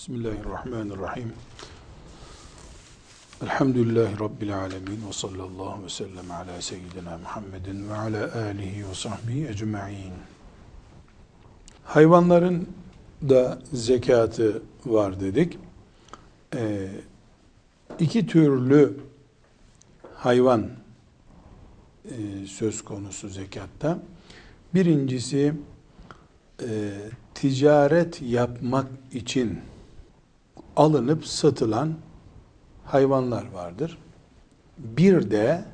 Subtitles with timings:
[0.00, 1.32] Bismillahirrahmanirrahim.
[3.42, 9.48] Elhamdülillahi Rabbil alemin ve sallallahu ve sellem ala seyyidina Muhammedin ve ala alihi ve sahbihi
[9.48, 10.12] ecma'in.
[11.84, 12.68] Hayvanların
[13.28, 15.58] da zekatı var dedik.
[16.54, 16.88] Ee,
[17.98, 18.96] iki türlü
[20.14, 20.70] hayvan
[22.04, 23.98] e, söz konusu zekatta.
[24.74, 25.54] Birincisi
[26.62, 26.92] e,
[27.34, 29.60] ticaret yapmak için
[30.76, 31.94] alınıp satılan
[32.84, 33.98] hayvanlar vardır.
[34.78, 35.64] Bir de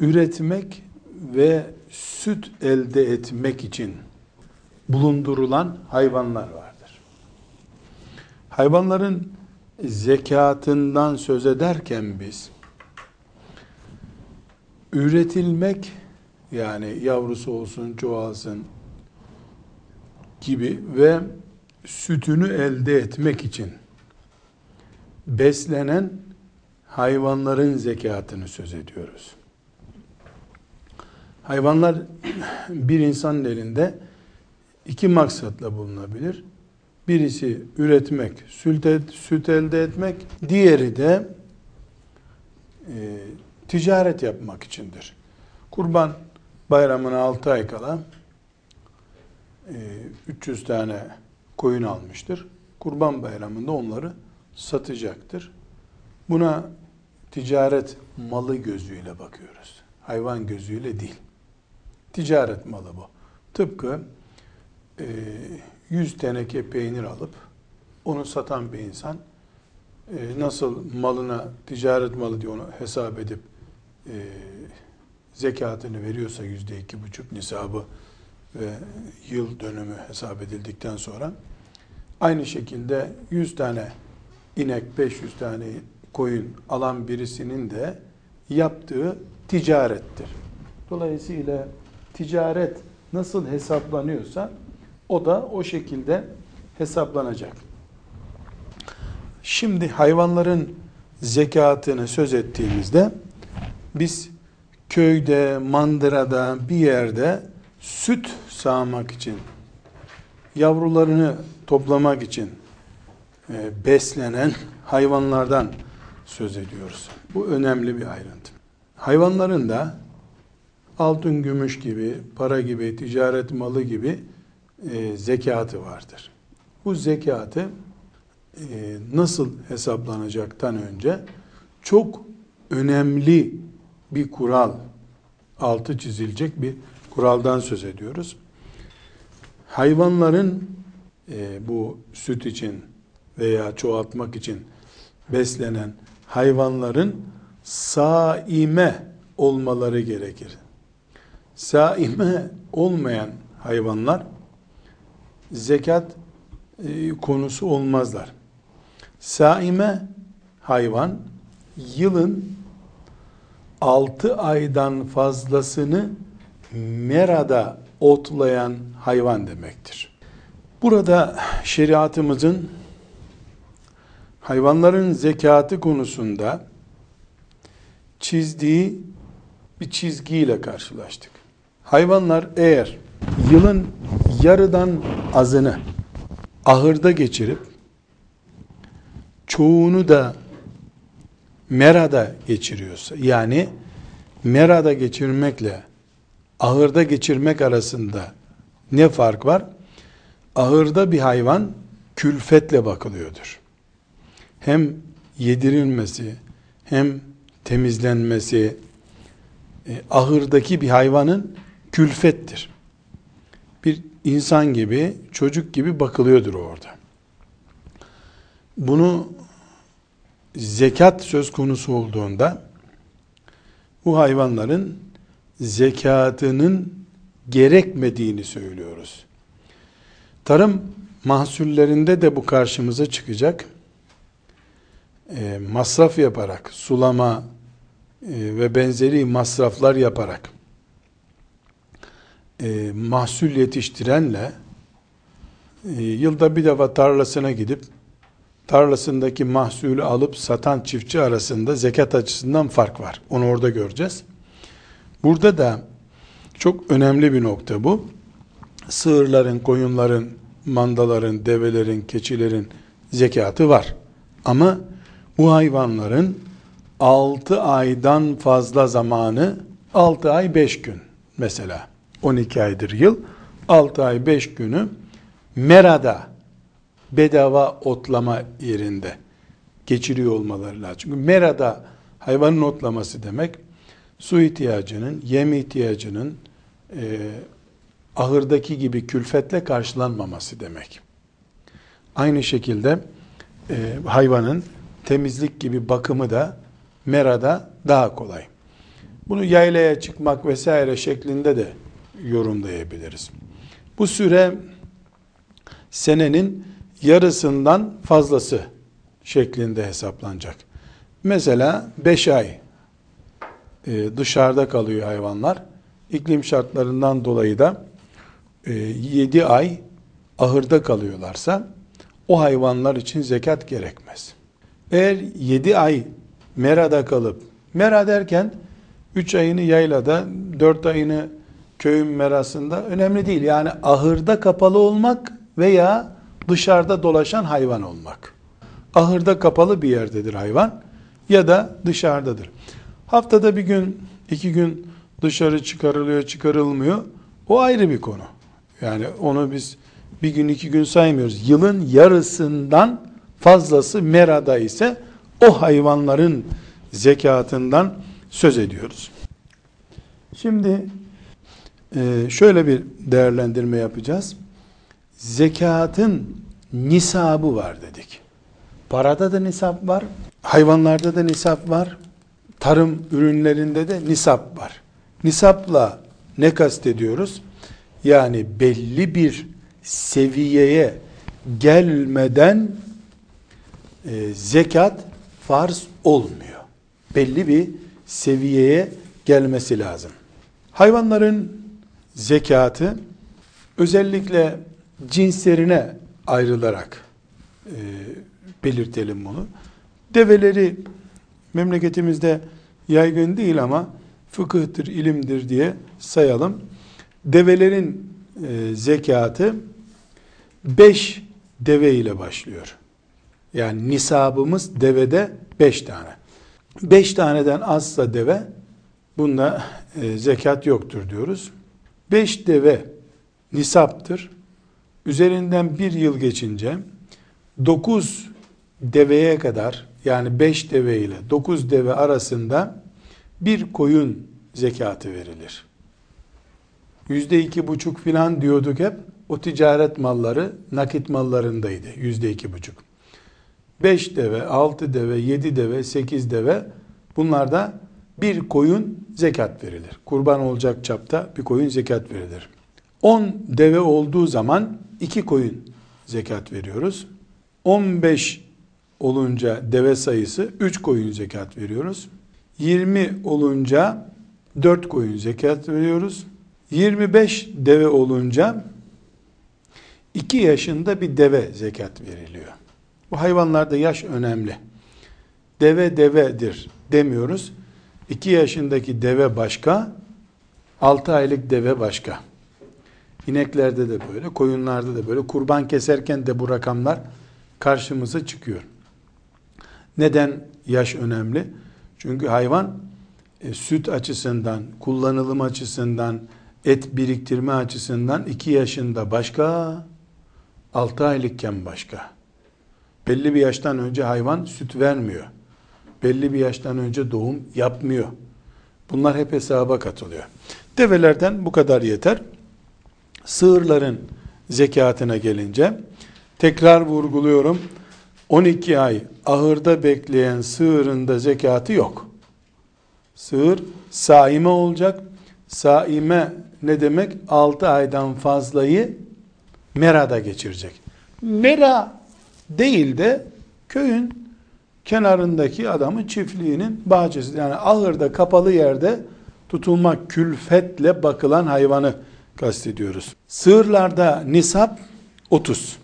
[0.00, 0.82] üretmek
[1.34, 3.94] ve süt elde etmek için
[4.88, 7.00] bulundurulan hayvanlar vardır.
[8.50, 9.32] Hayvanların
[9.84, 12.50] zekatından söz ederken biz
[14.92, 15.92] üretilmek
[16.52, 18.64] yani yavrusu olsun, çoğalsın
[20.40, 21.20] gibi ve
[21.84, 23.72] sütünü elde etmek için
[25.26, 26.10] beslenen
[26.86, 29.34] hayvanların zekatını söz ediyoruz.
[31.42, 31.96] Hayvanlar
[32.68, 33.94] bir insanın elinde
[34.86, 36.44] iki maksatla bulunabilir.
[37.08, 41.28] Birisi üretmek, süt, süt elde etmek, diğeri de
[42.86, 43.18] e,
[43.68, 45.16] ticaret yapmak içindir.
[45.70, 46.12] Kurban
[46.70, 47.98] bayramına 6 ay kala
[49.68, 49.74] e,
[50.28, 50.96] 300 tane
[51.58, 52.46] koyun almıştır.
[52.80, 54.12] Kurban bayramında onları
[54.54, 55.52] satacaktır.
[56.28, 56.64] Buna
[57.30, 57.96] ticaret
[58.30, 59.82] malı gözüyle bakıyoruz.
[60.02, 61.16] Hayvan gözüyle değil.
[62.12, 63.06] Ticaret malı bu.
[63.54, 64.02] Tıpkı
[65.00, 65.06] e,
[65.90, 67.34] 100 teneke peynir alıp
[68.04, 69.16] onu satan bir insan
[70.10, 73.40] e, nasıl malına ticaret malı diye onu hesap edip
[74.06, 74.14] e,
[75.34, 77.84] zekatını veriyorsa yüzde iki buçuk nisabı
[78.54, 78.70] ve
[79.30, 81.32] yıl dönümü hesap edildikten sonra
[82.20, 83.88] aynı şekilde 100 tane
[84.56, 85.66] inek 500 tane
[86.12, 87.98] koyun alan birisinin de
[88.48, 89.18] yaptığı
[89.48, 90.26] ticarettir.
[90.90, 91.68] Dolayısıyla
[92.14, 92.76] ticaret
[93.12, 94.50] nasıl hesaplanıyorsa
[95.08, 96.24] o da o şekilde
[96.78, 97.52] hesaplanacak.
[99.42, 100.74] Şimdi hayvanların
[101.22, 103.10] zekatını söz ettiğimizde
[103.94, 104.30] biz
[104.88, 107.42] köyde, mandırada bir yerde
[107.88, 109.34] süt sağmak için,
[110.54, 112.50] yavrularını toplamak için
[113.50, 114.52] e, beslenen
[114.84, 115.72] hayvanlardan
[116.26, 117.08] söz ediyoruz.
[117.34, 118.52] Bu önemli bir ayrıntı.
[118.96, 119.96] Hayvanların da
[120.98, 124.20] altın, gümüş gibi, para gibi, ticaret malı gibi
[124.92, 126.30] e, zekatı vardır.
[126.84, 127.68] Bu zekatı
[128.56, 131.20] e, nasıl hesaplanacaktan önce
[131.82, 132.22] çok
[132.70, 133.54] önemli
[134.10, 134.72] bir kural,
[135.60, 136.74] altı çizilecek bir
[137.18, 138.36] kuraldan söz ediyoruz.
[139.68, 140.70] Hayvanların
[141.32, 142.84] e, bu süt için
[143.38, 144.64] veya çoğaltmak için
[145.28, 145.94] beslenen
[146.26, 147.22] hayvanların
[147.62, 149.06] saime
[149.36, 150.58] olmaları gerekir.
[151.54, 153.30] Saime olmayan
[153.62, 154.26] hayvanlar
[155.52, 156.12] zekat
[156.84, 158.32] e, konusu olmazlar.
[159.20, 160.08] Saime
[160.60, 161.18] hayvan
[161.96, 162.52] yılın
[163.80, 166.10] 6 aydan fazlasını
[166.72, 170.18] merada otlayan hayvan demektir.
[170.82, 172.70] Burada şeriatımızın
[174.40, 176.64] hayvanların zekatı konusunda
[178.20, 179.00] çizdiği
[179.80, 181.30] bir çizgiyle karşılaştık.
[181.84, 182.98] Hayvanlar eğer
[183.52, 183.86] yılın
[184.42, 184.90] yarıdan
[185.34, 185.78] azını
[186.64, 187.58] ahırda geçirip
[189.46, 190.34] çoğunu da
[191.70, 193.68] merada geçiriyorsa yani
[194.44, 195.87] merada geçirmekle
[196.60, 198.34] ahırda geçirmek arasında
[198.92, 199.64] ne fark var?
[200.56, 201.72] Ahırda bir hayvan
[202.16, 203.60] külfetle bakılıyordur.
[204.60, 204.96] Hem
[205.38, 206.36] yedirilmesi
[206.84, 207.20] hem
[207.64, 208.76] temizlenmesi
[209.88, 211.56] e, ahırdaki bir hayvanın
[211.92, 212.70] külfettir.
[213.84, 216.96] Bir insan gibi, çocuk gibi bakılıyordur orada.
[218.76, 219.32] Bunu
[220.56, 222.62] zekat söz konusu olduğunda
[224.04, 224.98] bu hayvanların
[225.60, 226.94] zekatının
[227.48, 229.24] gerekmediğini söylüyoruz.
[230.44, 230.82] Tarım
[231.24, 233.64] mahsullerinde de bu karşımıza çıkacak.
[235.36, 237.44] E, masraf yaparak, sulama
[238.22, 240.50] e, ve benzeri masraflar yaparak
[242.62, 244.52] e, mahsul yetiştirenle
[245.98, 247.82] e, yılda bir defa tarlasına gidip
[248.66, 253.22] tarlasındaki mahsulü alıp satan çiftçi arasında zekat açısından fark var.
[253.30, 254.22] Onu orada göreceğiz.
[255.22, 255.80] Burada da
[256.54, 258.06] çok önemli bir nokta bu.
[258.88, 260.28] Sığırların, koyunların
[260.66, 262.68] mandaların, develerin, keçilerin
[263.12, 263.94] zekatı var.
[264.44, 264.78] Ama
[265.38, 266.38] bu hayvanların
[267.00, 269.56] 6 aydan fazla zamanı
[269.94, 271.00] 6 ay 5 gün
[271.38, 271.88] mesela
[272.22, 273.16] 12 aydır yıl
[273.68, 274.88] 6 ay 5 günü
[275.56, 276.26] merada
[277.12, 279.16] bedava otlama yerinde
[279.86, 280.96] geçiriyor olmaları lazım.
[280.98, 281.84] Çünkü merada
[282.18, 283.54] hayvanın otlaması demek
[284.18, 286.34] su ihtiyacının, yem ihtiyacının
[286.96, 287.18] e,
[288.16, 291.00] ahırdaki gibi külfetle karşılanmaması demek.
[292.16, 292.98] Aynı şekilde
[293.70, 293.74] e,
[294.06, 294.64] hayvanın
[295.04, 296.56] temizlik gibi bakımı da
[297.06, 298.46] merada daha kolay.
[299.28, 301.66] Bunu yaylaya çıkmak vesaire şeklinde de
[302.24, 303.30] yorumlayabiliriz.
[303.98, 304.54] Bu süre
[305.90, 306.64] senenin
[307.02, 308.60] yarısından fazlası
[309.24, 310.56] şeklinde hesaplanacak.
[311.22, 312.60] Mesela 5 ay
[313.88, 315.62] e, dışarıda kalıyor hayvanlar.
[316.10, 317.84] İklim şartlarından dolayı da
[318.66, 319.80] 7 e, ay
[320.38, 321.68] ahırda kalıyorlarsa
[322.28, 324.34] o hayvanlar için zekat gerekmez.
[324.92, 326.04] Eğer 7 ay
[326.56, 327.42] merada kalıp,
[327.74, 328.52] mera derken
[329.14, 330.24] 3 ayını yaylada,
[330.60, 331.26] 4 ayını
[331.78, 333.42] köyün merasında önemli değil.
[333.42, 336.12] Yani ahırda kapalı olmak veya
[336.48, 338.34] dışarıda dolaşan hayvan olmak.
[338.94, 340.82] Ahırda kapalı bir yerdedir hayvan
[341.28, 342.50] ya da dışarıdadır.
[343.08, 344.86] Haftada bir gün, iki gün
[345.22, 347.04] dışarı çıkarılıyor, çıkarılmıyor.
[347.48, 348.22] O ayrı bir konu.
[348.80, 349.76] Yani onu biz
[350.22, 351.48] bir gün, iki gün saymıyoruz.
[351.48, 353.00] Yılın yarısından
[353.40, 354.96] fazlası merada ise
[355.46, 356.44] o hayvanların
[356.92, 357.94] zekatından
[358.30, 359.10] söz ediyoruz.
[360.36, 360.86] Şimdi
[361.96, 364.36] e, şöyle bir değerlendirme yapacağız.
[365.16, 366.36] Zekatın
[366.72, 368.20] nisabı var dedik.
[368.88, 370.04] Parada da nisap var,
[370.42, 371.96] hayvanlarda da nisap var,
[372.60, 374.80] tarım ürünlerinde de nisap var.
[375.24, 376.00] Nisapla
[376.38, 377.42] ne kastediyoruz?
[378.04, 379.46] Yani belli bir
[379.82, 380.94] seviyeye
[381.60, 382.68] gelmeden
[384.04, 385.00] e, zekat
[385.46, 386.60] farz olmuyor.
[387.14, 387.68] Belli bir
[388.06, 388.88] seviyeye
[389.24, 390.10] gelmesi lazım.
[390.72, 391.62] Hayvanların
[392.14, 392.98] zekatı
[393.78, 394.56] özellikle
[395.10, 395.96] cinslerine
[396.26, 397.04] ayrılarak
[397.66, 397.76] e,
[398.64, 399.46] belirtelim bunu.
[400.14, 400.76] Develeri
[401.54, 402.40] memleketimizde
[402.88, 403.90] yaygın değil ama
[404.30, 406.62] fıkıhtır, ilimdir diye sayalım.
[407.24, 408.12] Develerin
[408.48, 409.54] e, zekatı
[410.64, 411.22] 5
[411.60, 412.76] deve ile başlıyor.
[413.54, 415.30] Yani nisabımız devede
[415.60, 416.16] 5 tane.
[416.82, 418.42] 5 taneden azsa deve
[419.18, 419.64] bunda
[420.02, 421.50] e, zekat yoktur diyoruz.
[422.10, 422.84] 5 deve
[423.52, 424.30] nisaptır.
[425.06, 426.78] Üzerinden bir yıl geçince
[427.66, 428.28] 9
[428.80, 432.82] deveye kadar yani 5 deve ile 9 deve arasında
[433.40, 435.64] bir koyun zekatı verilir.
[437.08, 438.94] Yüzde iki buçuk filan diyorduk hep.
[439.28, 441.86] O ticaret malları nakit mallarındaydı.
[441.96, 442.74] Yüzde iki buçuk.
[443.82, 446.66] Beş deve, altı deve, yedi deve, sekiz deve
[447.16, 447.80] bunlarda
[448.20, 450.00] bir koyun zekat verilir.
[450.04, 452.48] Kurban olacak çapta bir koyun zekat verilir.
[453.02, 455.64] On deve olduğu zaman iki koyun
[456.06, 457.06] zekat veriyoruz.
[457.64, 458.47] On beş
[459.00, 462.08] olunca deve sayısı üç koyun zekat veriyoruz.
[462.58, 464.10] 20 olunca
[464.62, 466.26] 4 koyun zekat veriyoruz.
[466.70, 468.64] 25 deve olunca
[470.14, 472.52] 2 yaşında bir deve zekat veriliyor.
[473.10, 474.56] Bu hayvanlarda yaş önemli.
[475.60, 477.52] Deve devedir demiyoruz.
[478.10, 479.92] 2 yaşındaki deve başka,
[480.80, 482.20] 6 aylık deve başka.
[483.26, 485.26] İneklerde de böyle, koyunlarda da böyle.
[485.26, 487.00] Kurban keserken de bu rakamlar
[487.58, 488.62] karşımıza çıkıyor.
[489.98, 491.46] Neden yaş önemli?
[491.98, 492.78] Çünkü hayvan
[493.40, 496.20] e, süt açısından, kullanılım açısından,
[496.64, 499.86] et biriktirme açısından 2 yaşında başka,
[500.74, 502.10] 6 aylıkken başka.
[503.08, 505.26] Belli bir yaştan önce hayvan süt vermiyor.
[506.02, 508.08] Belli bir yaştan önce doğum yapmıyor.
[508.90, 510.22] Bunlar hep hesaba katılıyor.
[510.78, 512.22] Develerden bu kadar yeter.
[513.24, 514.00] Sığırların
[514.50, 515.80] zekatına gelince
[516.38, 517.58] tekrar vurguluyorum.
[518.28, 522.06] 12 ay ahırda bekleyen sığırın da zekatı yok.
[523.14, 525.00] Sığır saime olacak.
[525.48, 526.32] Saime
[526.62, 527.12] ne demek?
[527.28, 528.96] 6 aydan fazlayı
[529.74, 530.72] merada geçirecek.
[531.22, 531.92] Mera
[532.50, 533.26] değil de
[533.68, 534.28] köyün
[534.84, 537.38] kenarındaki adamın çiftliğinin bahçesi.
[537.38, 539.00] Yani ahırda kapalı yerde
[539.48, 541.94] tutulmak külfetle bakılan hayvanı
[542.36, 543.14] kastediyoruz.
[543.28, 544.78] Sığırlarda nisap
[545.30, 545.76] 30.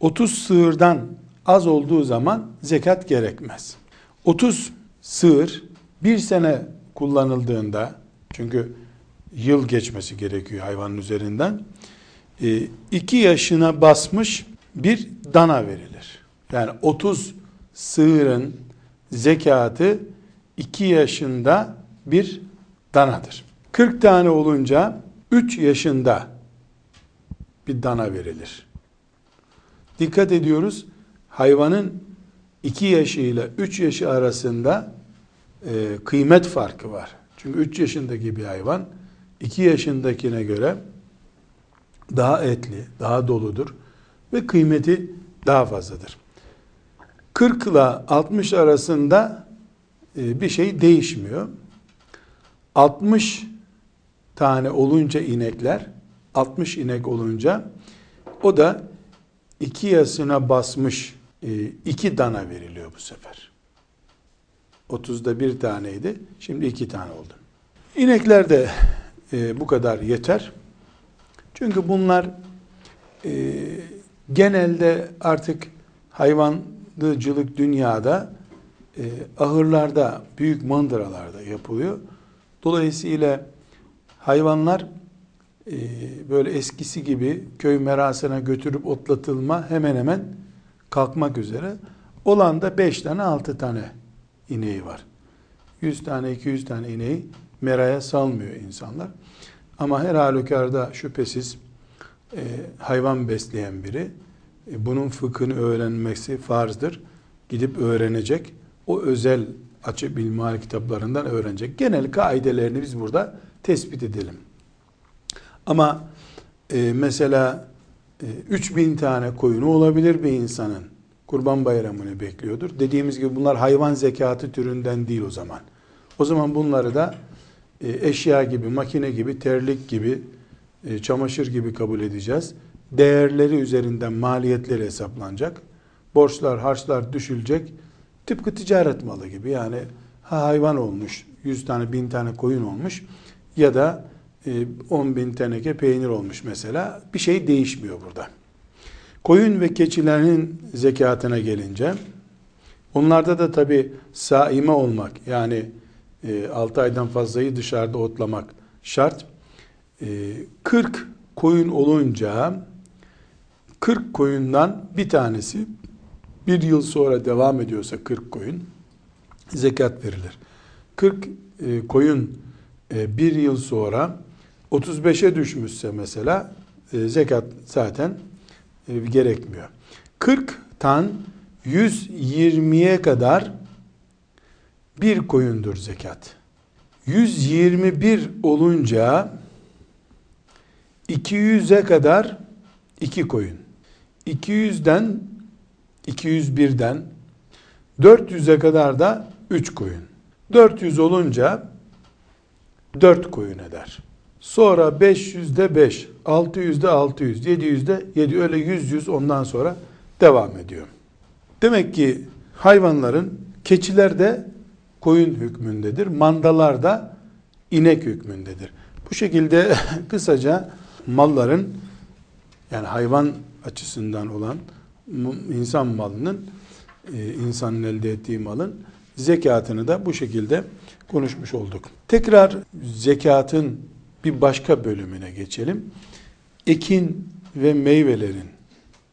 [0.00, 0.98] 30 sığırdan
[1.46, 3.76] az olduğu zaman zekat gerekmez.
[4.24, 5.62] 30 sığır
[6.02, 6.62] bir sene
[6.94, 7.94] kullanıldığında
[8.32, 8.72] çünkü
[9.34, 11.60] yıl geçmesi gerekiyor hayvanın üzerinden
[12.90, 16.18] 2 yaşına basmış bir dana verilir.
[16.52, 17.34] Yani 30
[17.74, 18.56] sığırın
[19.12, 19.98] zekatı
[20.56, 22.40] 2 yaşında bir
[22.94, 23.44] danadır.
[23.72, 26.28] 40 tane olunca 3 yaşında
[27.66, 28.66] bir dana verilir.
[29.98, 30.86] Dikkat ediyoruz.
[31.30, 32.02] Hayvanın
[32.62, 34.94] 2 yaşı ile 3 yaşı arasında
[35.64, 37.10] e, kıymet farkı var.
[37.36, 38.84] Çünkü 3 yaşındaki bir hayvan
[39.40, 40.76] 2 yaşındakine göre
[42.16, 43.74] daha etli, daha doludur
[44.32, 45.10] ve kıymeti
[45.46, 46.16] daha fazladır.
[47.34, 49.48] 40 ile 60 arasında
[50.18, 51.48] e, bir şey değişmiyor.
[52.74, 53.46] 60
[54.36, 55.86] tane olunca inekler,
[56.34, 57.64] 60 inek olunca
[58.42, 58.82] o da
[59.60, 63.50] 2 yaşına basmış 2 e, dana veriliyor bu sefer.
[64.90, 66.16] 30'da bir taneydi.
[66.40, 67.32] Şimdi iki tane oldu.
[67.96, 68.70] İnekler de
[69.32, 70.52] e, bu kadar yeter.
[71.54, 72.30] Çünkü bunlar
[73.24, 73.54] e,
[74.32, 75.66] genelde artık
[76.10, 78.32] hayvancılık dünyada
[78.98, 79.04] e,
[79.38, 81.98] ahırlarda, büyük mandıralarda yapılıyor.
[82.64, 83.46] Dolayısıyla
[84.18, 84.86] hayvanlar
[85.66, 85.76] e,
[86.30, 90.39] böyle eskisi gibi köy merasına götürüp otlatılma hemen hemen
[90.90, 91.76] kalkmak üzere.
[92.24, 93.92] Olan da 5 tane 6 tane
[94.48, 95.04] ineği var.
[95.80, 97.26] 100 tane 200 tane ineği
[97.60, 99.08] meraya salmıyor insanlar.
[99.78, 101.58] Ama her halükarda şüphesiz
[102.36, 102.42] e,
[102.78, 104.10] hayvan besleyen biri
[104.72, 107.00] e, bunun fıkhını öğrenmesi farzdır.
[107.48, 108.54] Gidip öğrenecek.
[108.86, 109.46] O özel
[109.84, 111.78] açı bilmal kitaplarından öğrenecek.
[111.78, 114.36] Genel kaidelerini biz burada tespit edelim.
[115.66, 116.04] Ama
[116.70, 117.69] e, mesela
[118.48, 120.84] 3000 tane koyunu olabilir bir insanın.
[121.26, 122.70] Kurban bayramını bekliyordur.
[122.78, 125.60] Dediğimiz gibi bunlar hayvan zekatı türünden değil o zaman.
[126.18, 127.14] O zaman bunları da
[127.80, 130.22] e, eşya gibi, makine gibi, terlik gibi,
[130.84, 132.54] e, çamaşır gibi kabul edeceğiz.
[132.92, 135.62] Değerleri üzerinden maliyetleri hesaplanacak.
[136.14, 137.72] Borçlar, harçlar düşülecek.
[138.26, 139.78] Tıpkı ticaret malı gibi yani
[140.22, 143.04] hayvan olmuş, 100 tane, 1000 tane koyun olmuş
[143.56, 144.04] ya da
[144.90, 147.02] 10 e, bin teneke peynir olmuş mesela.
[147.14, 148.28] Bir şey değişmiyor burada.
[149.24, 151.94] Koyun ve keçilerin zekatına gelince
[152.94, 155.70] onlarda da tabi saime olmak yani
[156.54, 159.26] 6 aydan fazlayı dışarıda otlamak şart.
[160.62, 160.98] 40 e,
[161.36, 162.66] koyun olunca
[163.80, 165.66] 40 koyundan bir tanesi
[166.46, 168.64] bir yıl sonra devam ediyorsa 40 koyun
[169.48, 170.38] zekat verilir.
[170.96, 171.28] 40
[171.60, 172.38] e, koyun
[172.94, 174.18] e, bir yıl sonra
[174.72, 176.52] 35'e düşmüşse mesela
[176.92, 178.18] zekat zaten
[179.10, 179.68] gerekmiyor.
[180.18, 181.12] 40 tan
[181.66, 183.52] 120'ye kadar
[185.00, 186.36] bir koyundur zekat.
[187.06, 189.32] 121 olunca
[191.08, 192.38] 200'e kadar
[193.00, 193.56] iki koyun.
[194.26, 195.20] 200'den
[196.08, 197.02] 201'den
[198.00, 200.02] 400'e kadar da 3 koyun.
[200.52, 201.68] 400 olunca
[203.00, 204.09] 4 koyun eder.
[204.40, 209.76] Sonra 500'de 5, 600'de 600, 700'de 7 öyle 100 100 ondan sonra
[210.20, 210.86] devam ediyor.
[211.62, 214.46] Demek ki hayvanların keçiler de
[215.00, 216.06] koyun hükmündedir.
[216.06, 217.16] Mandalar da
[217.70, 218.72] inek hükmündedir.
[219.10, 219.74] Bu şekilde
[220.08, 220.70] kısaca
[221.06, 221.68] malların
[222.70, 223.32] yani hayvan
[223.64, 224.56] açısından olan
[225.54, 226.46] insan malının
[227.14, 228.74] e, insanın elde ettiği malın
[229.16, 230.64] zekatını da bu şekilde
[231.08, 231.84] konuşmuş olduk.
[232.08, 232.56] Tekrar
[232.96, 233.80] zekatın
[234.24, 235.90] bir başka bölümüne geçelim.
[236.66, 238.50] Ekin ve meyvelerin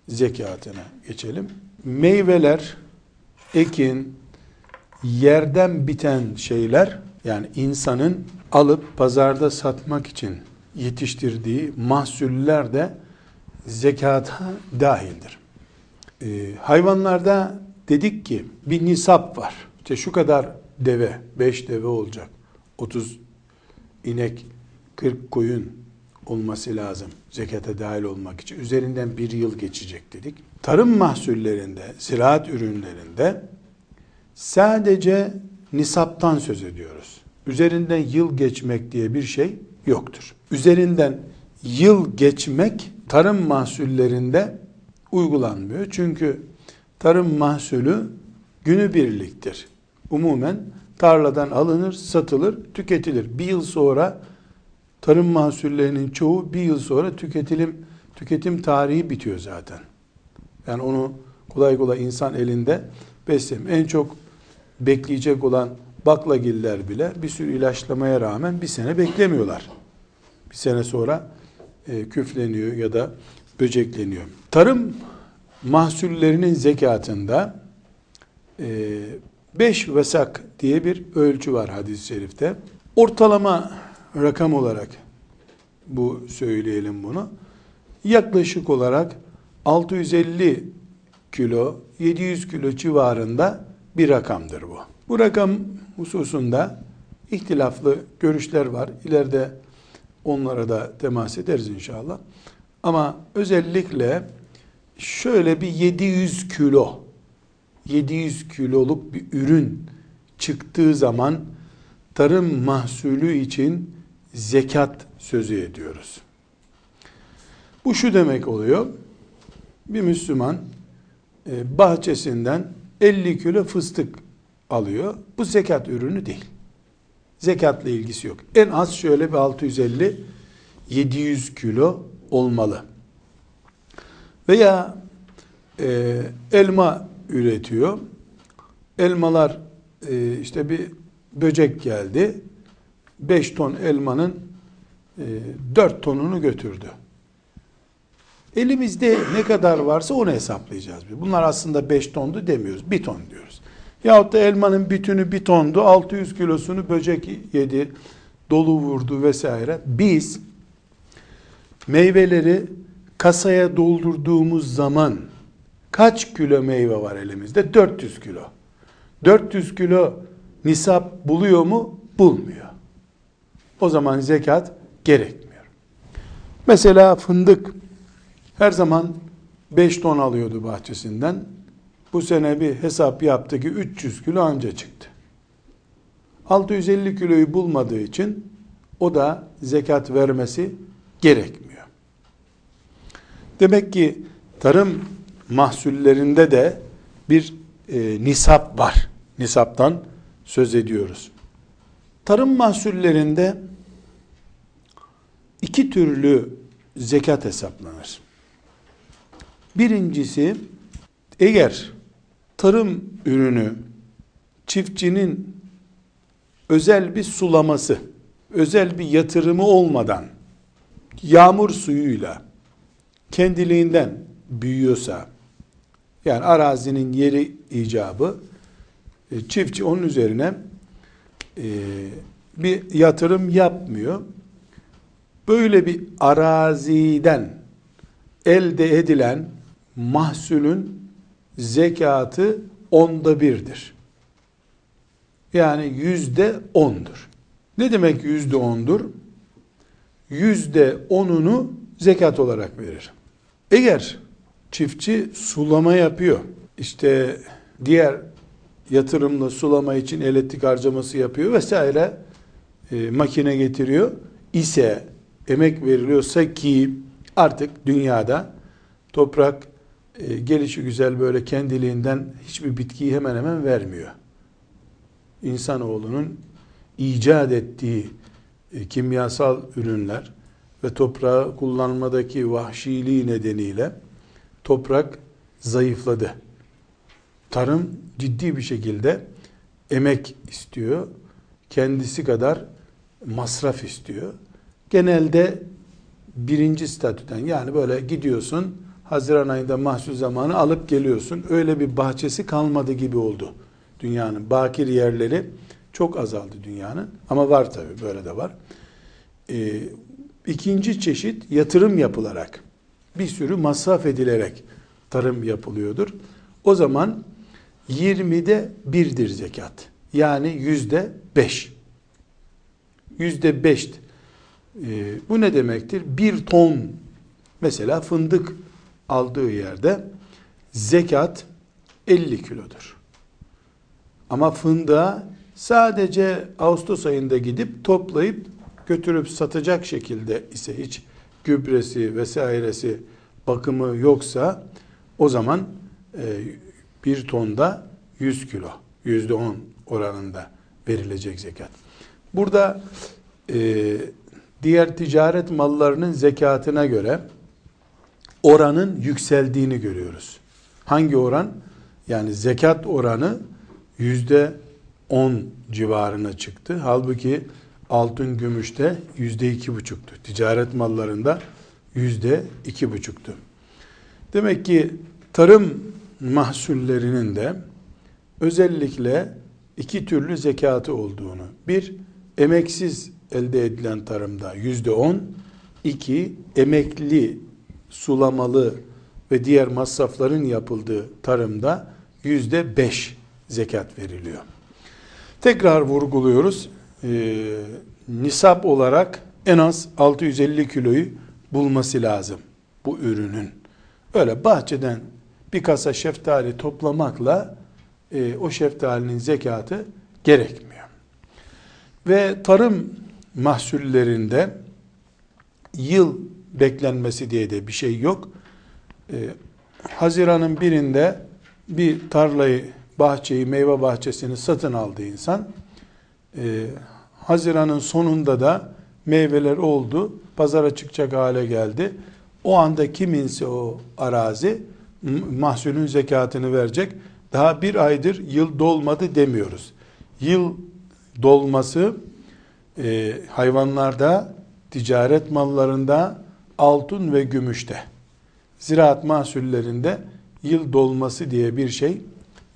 [0.07, 1.47] zekatına geçelim.
[1.83, 2.77] Meyveler,
[3.53, 4.15] ekin,
[5.03, 10.37] yerden biten şeyler yani insanın alıp pazarda satmak için
[10.75, 12.93] yetiştirdiği mahsuller de
[13.65, 15.37] zekata dahildir.
[16.21, 17.59] Ee, hayvanlarda
[17.89, 19.55] dedik ki bir nisap var.
[19.77, 20.49] İşte şu kadar
[20.79, 22.29] deve, 5 deve olacak.
[22.77, 23.19] 30
[24.03, 24.45] inek,
[24.97, 25.71] 40 koyun
[26.25, 28.59] olması lazım zekata dahil olmak için.
[28.59, 30.35] Üzerinden bir yıl geçecek dedik.
[30.61, 33.41] Tarım mahsullerinde, ziraat ürünlerinde
[34.35, 35.33] sadece
[35.73, 37.21] nisaptan söz ediyoruz.
[37.47, 40.35] Üzerinden yıl geçmek diye bir şey yoktur.
[40.51, 41.19] Üzerinden
[41.63, 44.57] yıl geçmek tarım mahsullerinde
[45.11, 45.87] uygulanmıyor.
[45.89, 46.41] Çünkü
[46.99, 48.07] tarım mahsulü
[48.63, 49.67] günü birliktir.
[50.09, 50.57] Umumen
[50.97, 53.39] tarladan alınır, satılır, tüketilir.
[53.39, 54.21] Bir yıl sonra
[55.07, 57.85] tarım mahsullerinin çoğu bir yıl sonra tüketilim
[58.15, 59.79] tüketim tarihi bitiyor zaten.
[60.67, 61.11] Yani onu
[61.49, 62.81] kolay kolay insan elinde
[63.27, 63.67] beslem.
[63.69, 64.15] En çok
[64.79, 65.69] bekleyecek olan
[66.05, 69.69] baklagiller bile bir sürü ilaçlamaya rağmen bir sene beklemiyorlar.
[70.51, 71.31] Bir sene sonra
[71.87, 73.11] e, küfleniyor ya da
[73.59, 74.23] böcekleniyor.
[74.51, 74.93] Tarım
[75.63, 77.63] mahsullerinin zekatında
[78.59, 78.99] e,
[79.59, 82.55] beş vesak diye bir ölçü var hadis-i şerifte.
[82.95, 84.89] Ortalama rakam olarak
[85.87, 87.29] bu söyleyelim bunu.
[88.03, 89.15] Yaklaşık olarak
[89.65, 90.63] 650
[91.31, 93.65] kilo, 700 kilo civarında
[93.97, 94.77] bir rakamdır bu.
[95.07, 95.51] Bu rakam
[95.95, 96.83] hususunda
[97.31, 98.89] ihtilaflı görüşler var.
[99.05, 99.51] İleride
[100.25, 102.17] onlara da temas ederiz inşallah.
[102.83, 104.23] Ama özellikle
[104.97, 106.99] şöyle bir 700 kilo
[107.85, 109.83] 700 kiloluk bir ürün
[110.37, 111.39] çıktığı zaman
[112.15, 113.96] tarım mahsulü için
[114.33, 116.21] zekat sözü ediyoruz.
[117.85, 118.87] Bu şu demek oluyor.
[119.89, 120.57] Bir Müslüman
[121.49, 122.67] e, bahçesinden
[123.01, 124.15] 50 kilo fıstık
[124.69, 125.15] alıyor.
[125.37, 126.45] Bu zekat ürünü değil.
[127.39, 128.37] Zekatla ilgisi yok.
[128.55, 130.15] En az şöyle bir 650
[130.89, 132.85] 700 kilo olmalı.
[134.49, 134.97] Veya
[135.79, 137.99] e, elma üretiyor.
[138.97, 139.59] Elmalar
[140.09, 140.91] e, işte bir
[141.33, 142.41] böcek geldi.
[143.19, 144.35] 5 ton elmanın
[145.17, 145.25] e,
[145.75, 146.85] 4 tonunu götürdü.
[148.55, 151.03] Elimizde ne kadar varsa onu hesaplayacağız.
[151.21, 152.91] Bunlar aslında 5 tondu demiyoruz.
[152.91, 153.61] 1 ton diyoruz.
[154.03, 155.81] Yahut da elmanın bütünü 1 tondu.
[155.81, 157.91] 600 kilosunu böcek yedi.
[158.49, 159.79] Dolu vurdu vesaire.
[159.85, 160.39] Biz
[161.87, 162.65] meyveleri
[163.17, 165.19] kasaya doldurduğumuz zaman
[165.91, 167.73] kaç kilo meyve var elimizde?
[167.73, 168.41] 400 kilo.
[169.25, 170.13] 400 kilo
[170.65, 171.99] nisap buluyor mu?
[172.19, 172.66] Bulmuyor.
[173.81, 174.71] O zaman zekat
[175.03, 175.63] gerekmiyor.
[176.67, 177.73] Mesela fındık
[178.57, 179.15] her zaman
[179.71, 181.45] 5 ton alıyordu bahçesinden.
[182.13, 185.07] Bu sene bir hesap yaptı ki 300 kilo anca çıktı.
[186.49, 188.45] 650 kiloyu bulmadığı için
[188.99, 190.75] o da zekat vermesi
[191.21, 191.83] gerekmiyor.
[193.59, 194.21] Demek ki
[194.59, 195.05] tarım
[195.49, 196.81] mahsullerinde de
[197.29, 197.53] bir
[197.89, 199.09] e, nisap var.
[199.39, 200.03] Nisaptan
[200.45, 201.31] söz ediyoruz.
[202.27, 203.57] Tarım mahsullerinde
[205.61, 206.49] iki türlü
[206.97, 208.19] zekat hesaplanır.
[209.75, 210.55] Birincisi
[211.39, 211.91] eğer
[212.57, 213.73] tarım ürünü
[214.65, 215.55] çiftçinin
[216.69, 217.97] özel bir sulaması,
[218.53, 220.25] özel bir yatırımı olmadan
[221.23, 222.41] yağmur suyuyla
[223.31, 224.17] kendiliğinden
[224.49, 225.29] büyüyorsa
[226.25, 228.37] yani arazinin yeri icabı
[229.31, 230.53] e, çiftçi onun üzerine
[231.57, 231.63] e,
[232.57, 234.21] bir yatırım yapmıyor.
[235.47, 237.49] Böyle bir araziden
[238.45, 239.45] elde edilen
[239.95, 241.09] mahsulün
[241.57, 243.93] zekatı onda birdir.
[245.53, 247.29] Yani yüzde ondur.
[247.77, 249.01] Ne demek yüzde ondur?
[250.29, 253.11] Yüzde onunu zekat olarak verir.
[253.71, 254.19] Eğer
[254.71, 256.39] çiftçi sulama yapıyor,
[256.77, 257.37] işte
[257.85, 258.15] diğer
[258.89, 262.17] yatırımla sulama için elektrik harcaması yapıyor vesaire
[262.91, 264.11] e, makine getiriyor
[264.53, 265.03] ise
[265.47, 266.93] emek veriliyorsa ki
[267.35, 268.53] artık dünyada
[269.13, 269.67] toprak
[270.19, 274.11] e, gelişi güzel böyle kendiliğinden hiçbir bitkiyi hemen hemen vermiyor.
[275.43, 276.39] İnsanoğlunun
[276.97, 278.09] icat ettiği
[278.73, 280.33] e, kimyasal ürünler
[280.83, 283.91] ve toprağı kullanmadaki vahşiliği nedeniyle
[284.63, 285.19] toprak
[285.59, 286.33] zayıfladı.
[287.49, 287.89] Tarım
[288.19, 289.21] ciddi bir şekilde
[289.91, 291.07] emek istiyor.
[291.69, 292.65] Kendisi kadar
[293.25, 294.33] masraf istiyor.
[294.89, 295.63] Genelde
[296.35, 301.45] birinci statüden yani böyle gidiyorsun Haziran ayında mahsul zamanı alıp geliyorsun.
[301.49, 303.53] Öyle bir bahçesi kalmadı gibi oldu
[303.99, 304.49] dünyanın.
[304.49, 305.45] Bakir yerleri
[305.93, 307.09] çok azaldı dünyanın.
[307.29, 308.51] Ama var tabi böyle de var.
[309.49, 309.83] Ee,
[310.47, 312.63] ikinci çeşit yatırım yapılarak
[313.19, 314.63] bir sürü masraf edilerek
[315.09, 316.13] tarım yapılıyordur.
[316.63, 317.23] O zaman
[317.89, 319.89] 20'de birdir zekat.
[320.13, 321.73] Yani yüzde beş.
[323.19, 323.91] Yüzde beş.
[324.85, 326.03] Ee, bu ne demektir?
[326.05, 326.91] Bir ton
[327.61, 328.53] mesela fındık
[329.09, 330.03] aldığı yerde
[330.71, 331.45] zekat
[332.07, 332.97] 50 kilodur.
[334.29, 335.23] Ama fındığa
[335.55, 338.47] sadece Ağustos ayında gidip toplayıp
[338.87, 341.03] götürüp satacak şekilde ise hiç
[341.43, 342.99] gübresi vesairesi
[343.47, 344.63] bakımı yoksa
[345.17, 345.61] o zaman
[346.17, 346.23] e,
[347.07, 347.83] bir tonda
[348.19, 348.69] 100 kilo,
[349.05, 350.51] yüzde 10 oranında
[350.87, 351.69] verilecek zekat.
[352.33, 352.81] Burada
[353.53, 353.97] e,
[354.63, 357.19] diğer ticaret mallarının zekatına göre
[358.43, 360.37] oranın yükseldiğini görüyoruz.
[360.85, 361.51] Hangi oran?
[362.07, 363.37] Yani zekat oranı
[363.97, 364.53] yüzde
[365.09, 366.77] 10 civarına çıktı.
[366.83, 367.47] Halbuki
[367.89, 370.15] altın gümüşte yüzde iki buçuktu.
[370.23, 371.39] Ticaret mallarında
[371.95, 373.33] yüzde iki buçuktu.
[374.33, 374.91] Demek ki
[375.33, 375.83] tarım
[376.19, 377.55] mahsullerinin de
[378.41, 379.33] özellikle
[379.77, 381.95] iki türlü zekatı olduğunu, bir
[382.37, 385.21] emeksiz elde edilen tarımda yüzde on,
[385.83, 387.39] iki emekli,
[387.89, 388.73] sulamalı
[389.31, 391.87] ve diğer masrafların yapıldığı tarımda
[392.23, 394.41] yüzde beş zekat veriliyor.
[395.41, 396.69] Tekrar vurguluyoruz.
[397.03, 397.59] Ee,
[398.07, 401.05] nisap olarak en az 650 kiloyu
[401.51, 402.39] bulması lazım
[402.85, 403.51] bu ürünün.
[404.13, 404.99] Öyle bahçeden
[405.53, 407.55] bir kasa şeftali toplamakla
[408.11, 409.85] e, o şeftalinin zekatı
[410.23, 410.87] gerekmiyor.
[412.07, 412.93] Ve tarım
[413.35, 414.49] mahsullerinde
[415.77, 416.17] yıl
[416.53, 418.29] beklenmesi diye de bir şey yok.
[419.13, 419.15] E,
[419.83, 421.19] Haziran'ın birinde
[421.69, 422.65] bir tarlayı,
[422.99, 425.47] bahçeyi, meyve bahçesini satın aldı insan.
[426.37, 426.65] E,
[427.19, 428.71] Haziran'ın sonunda da
[429.05, 431.93] meyveler oldu, pazara çıkacak hale geldi.
[432.43, 434.63] O anda kiminse o arazi
[435.39, 436.91] mahsulün zekatını verecek.
[437.33, 439.73] Daha bir aydır yıl dolmadı demiyoruz.
[440.21, 440.53] Yıl
[441.21, 441.93] dolması
[442.83, 444.33] e, hayvanlarda,
[444.71, 446.21] ticaret mallarında,
[446.57, 447.83] altın ve gümüşte,
[448.59, 449.97] ziraat mahsullerinde
[450.43, 452.01] yıl dolması diye bir şey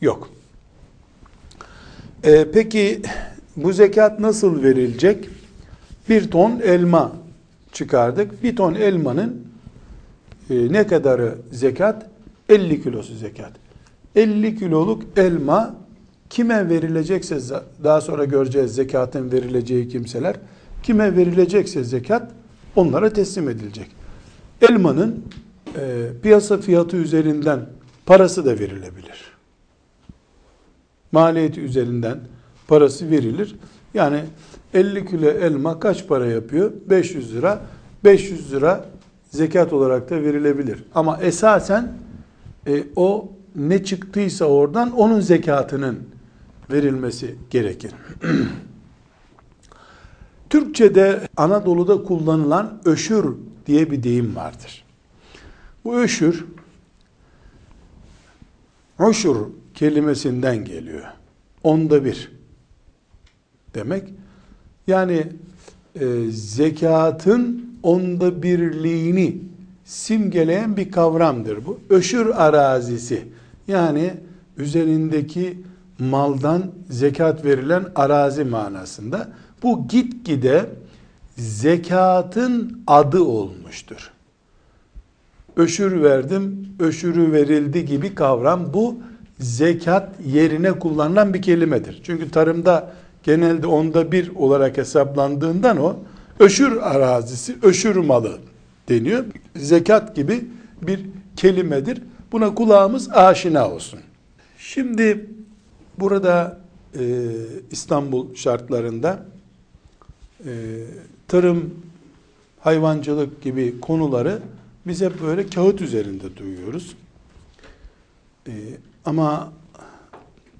[0.01, 0.29] yok.
[2.23, 3.01] E, peki
[3.55, 5.29] bu zekat nasıl verilecek?
[6.09, 7.11] Bir ton elma
[7.71, 8.43] çıkardık.
[8.43, 9.47] Bir ton elmanın
[10.49, 12.10] e, ne kadarı zekat?
[12.51, 13.51] 50 kilosu zekat.
[14.15, 15.75] 50 kiloluk elma
[16.29, 17.39] kime verilecekse
[17.83, 20.35] daha sonra göreceğiz zekatın verileceği kimseler
[20.83, 22.31] kime verilecekse zekat
[22.75, 23.87] onlara teslim edilecek.
[24.61, 25.25] Elmanın
[25.79, 27.65] e, piyasa fiyatı üzerinden
[28.05, 29.31] parası da verilebilir.
[31.11, 32.19] Maliyeti üzerinden
[32.67, 33.55] parası verilir.
[33.93, 34.23] Yani
[34.73, 36.71] 50 kilo elma kaç para yapıyor?
[36.89, 37.61] 500 lira.
[38.03, 38.85] 500 lira
[39.29, 40.83] zekat olarak da verilebilir.
[40.95, 41.93] Ama esasen
[42.67, 45.99] e, o ne çıktıysa oradan onun zekatının
[46.71, 47.91] verilmesi gerekir.
[50.49, 53.25] Türkçe'de Anadolu'da kullanılan öşür
[53.65, 54.85] diye bir deyim vardır.
[55.85, 56.45] Bu öşür
[59.09, 61.03] Uşur kelimesinden geliyor.
[61.63, 62.31] Onda bir
[63.75, 64.03] demek.
[64.87, 65.27] Yani
[65.99, 69.37] e, zekatın onda birliğini
[69.85, 71.79] simgeleyen bir kavramdır bu.
[71.89, 73.27] Öşür arazisi
[73.67, 74.13] yani
[74.57, 75.57] üzerindeki
[75.99, 79.29] maldan zekat verilen arazi manasında.
[79.63, 80.69] Bu gitgide
[81.37, 84.11] zekatın adı olmuştur.
[85.55, 88.95] Öşür verdim, öşürü verildi gibi kavram bu
[89.39, 92.01] zekat yerine kullanılan bir kelimedir.
[92.03, 92.91] Çünkü tarımda
[93.23, 95.95] genelde onda bir olarak hesaplandığından o
[96.39, 98.37] öşür arazisi, öşür malı
[98.91, 99.25] deniyor.
[99.55, 100.45] Zekat gibi
[100.81, 100.99] bir
[101.35, 102.01] kelimedir.
[102.31, 103.99] Buna kulağımız aşina olsun.
[104.57, 105.29] Şimdi
[105.99, 106.59] burada
[106.99, 107.03] e,
[107.71, 109.25] İstanbul şartlarında
[110.45, 110.51] e,
[111.27, 111.73] tarım,
[112.59, 114.39] hayvancılık gibi konuları
[114.87, 116.95] bize böyle kağıt üzerinde duyuyoruz.
[118.47, 118.53] E,
[119.05, 119.53] ama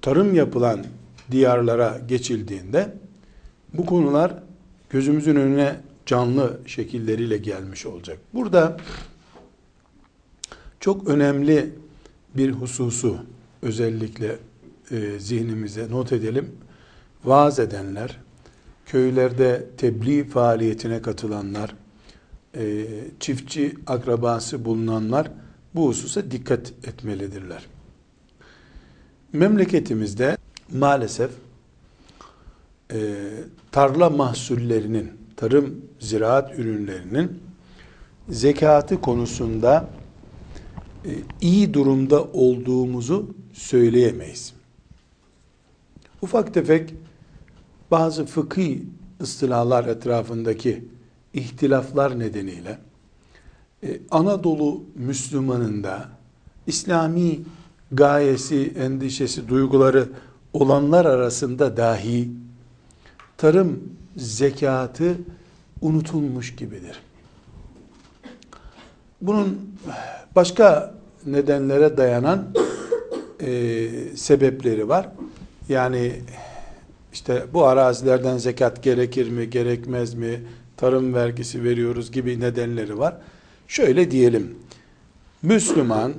[0.02, 0.84] tarım yapılan
[1.30, 2.92] diyarlara geçildiğinde
[3.74, 4.34] bu konular
[4.90, 8.18] gözümüzün önüne canlı şekilleriyle gelmiş olacak.
[8.34, 8.76] Burada
[10.80, 11.72] çok önemli
[12.34, 13.16] bir hususu
[13.62, 14.38] özellikle
[14.90, 16.50] e, zihnimize not edelim.
[17.24, 18.18] Vaaz edenler,
[18.86, 21.74] köylerde tebliğ faaliyetine katılanlar,
[22.56, 22.86] e,
[23.20, 25.30] çiftçi akrabası bulunanlar
[25.74, 27.66] bu hususa dikkat etmelidirler.
[29.32, 30.36] Memleketimizde
[30.72, 31.30] maalesef
[32.92, 33.30] e,
[33.72, 37.42] tarla mahsullerinin, tarım ziraat ürünlerinin
[38.28, 39.88] zekatı konusunda
[41.04, 44.52] e, iyi durumda olduğumuzu söyleyemeyiz.
[46.22, 46.94] Ufak tefek
[47.90, 48.82] bazı fıkhi
[49.20, 50.84] ıstılahlar etrafındaki
[51.34, 52.78] ihtilaflar nedeniyle
[53.82, 56.08] e, Anadolu Müslümanında
[56.66, 57.38] İslami
[57.92, 60.08] gayesi, endişesi, duyguları
[60.52, 62.30] olanlar arasında dahi
[63.36, 65.16] tarım zekatı
[65.80, 67.02] unutulmuş gibidir.
[69.20, 69.76] Bunun
[70.36, 70.94] başka
[71.26, 72.48] nedenlere dayanan
[73.40, 75.08] e, sebepleri var.
[75.68, 76.12] Yani
[77.12, 80.40] işte bu arazilerden zekat gerekir mi, gerekmez mi,
[80.76, 83.16] tarım vergisi veriyoruz gibi nedenleri var.
[83.68, 84.58] Şöyle diyelim,
[85.42, 86.12] Müslüman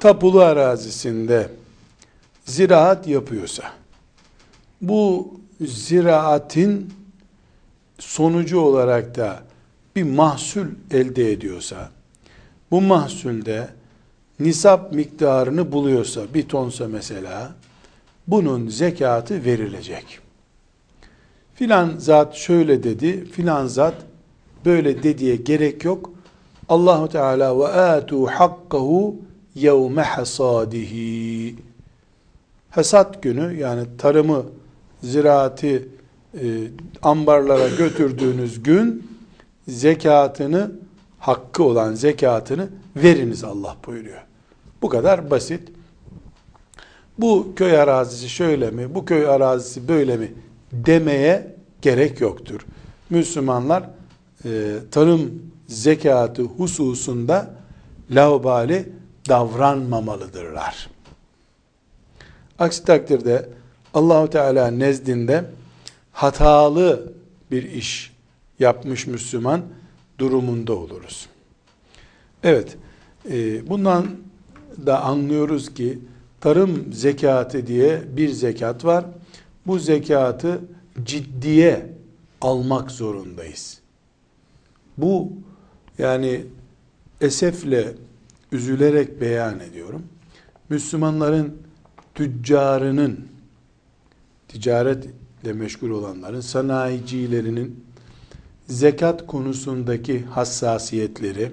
[0.00, 1.48] tapulu arazisinde
[2.44, 3.64] ziraat yapıyorsa,
[4.80, 6.94] bu ziraatin
[7.98, 9.42] sonucu olarak da
[9.96, 11.90] bir mahsul elde ediyorsa,
[12.70, 13.68] bu mahsulde
[14.40, 17.52] nisap miktarını buluyorsa, bir tonsa mesela,
[18.26, 20.18] bunun zekatı verilecek.
[21.54, 23.94] Filan zat şöyle dedi, filan zat
[24.64, 26.10] böyle dediye gerek yok.
[26.68, 29.16] Allahu Teala ve atu hakkahu
[29.54, 31.54] yevme hasadihi.
[32.70, 34.42] Hasat günü yani tarımı,
[35.02, 35.88] ziraati
[36.34, 36.70] e,
[37.02, 39.10] ambarlara götürdüğünüz gün
[39.68, 40.72] zekatını
[41.18, 44.22] hakkı olan zekatını veriniz Allah buyuruyor.
[44.82, 45.68] Bu kadar basit.
[47.18, 50.32] Bu köy arazisi şöyle mi, bu köy arazisi böyle mi
[50.72, 52.60] demeye gerek yoktur.
[53.10, 53.90] Müslümanlar
[54.44, 57.50] e, tarım zekatı hususunda
[58.10, 58.88] laubali
[59.28, 60.90] davranmamalıdırlar.
[62.58, 63.48] Aksi takdirde
[63.94, 65.44] Allahu Teala nezdinde
[66.14, 67.12] hatalı
[67.50, 68.12] bir iş
[68.58, 69.62] yapmış Müslüman
[70.18, 71.28] durumunda oluruz.
[72.42, 72.76] Evet,
[73.30, 74.06] e, bundan
[74.86, 75.98] da anlıyoruz ki
[76.40, 79.04] tarım zekatı diye bir zekat var.
[79.66, 80.60] Bu zekatı
[81.04, 81.86] ciddiye
[82.40, 83.80] almak zorundayız.
[84.98, 85.32] Bu
[85.98, 86.44] yani
[87.20, 87.94] esefle
[88.52, 90.02] üzülerek beyan ediyorum.
[90.68, 91.56] Müslümanların
[92.14, 93.28] tüccarının
[95.44, 97.84] ticaretle meşgul olanların sanayicilerinin
[98.68, 101.52] zekat konusundaki hassasiyetleri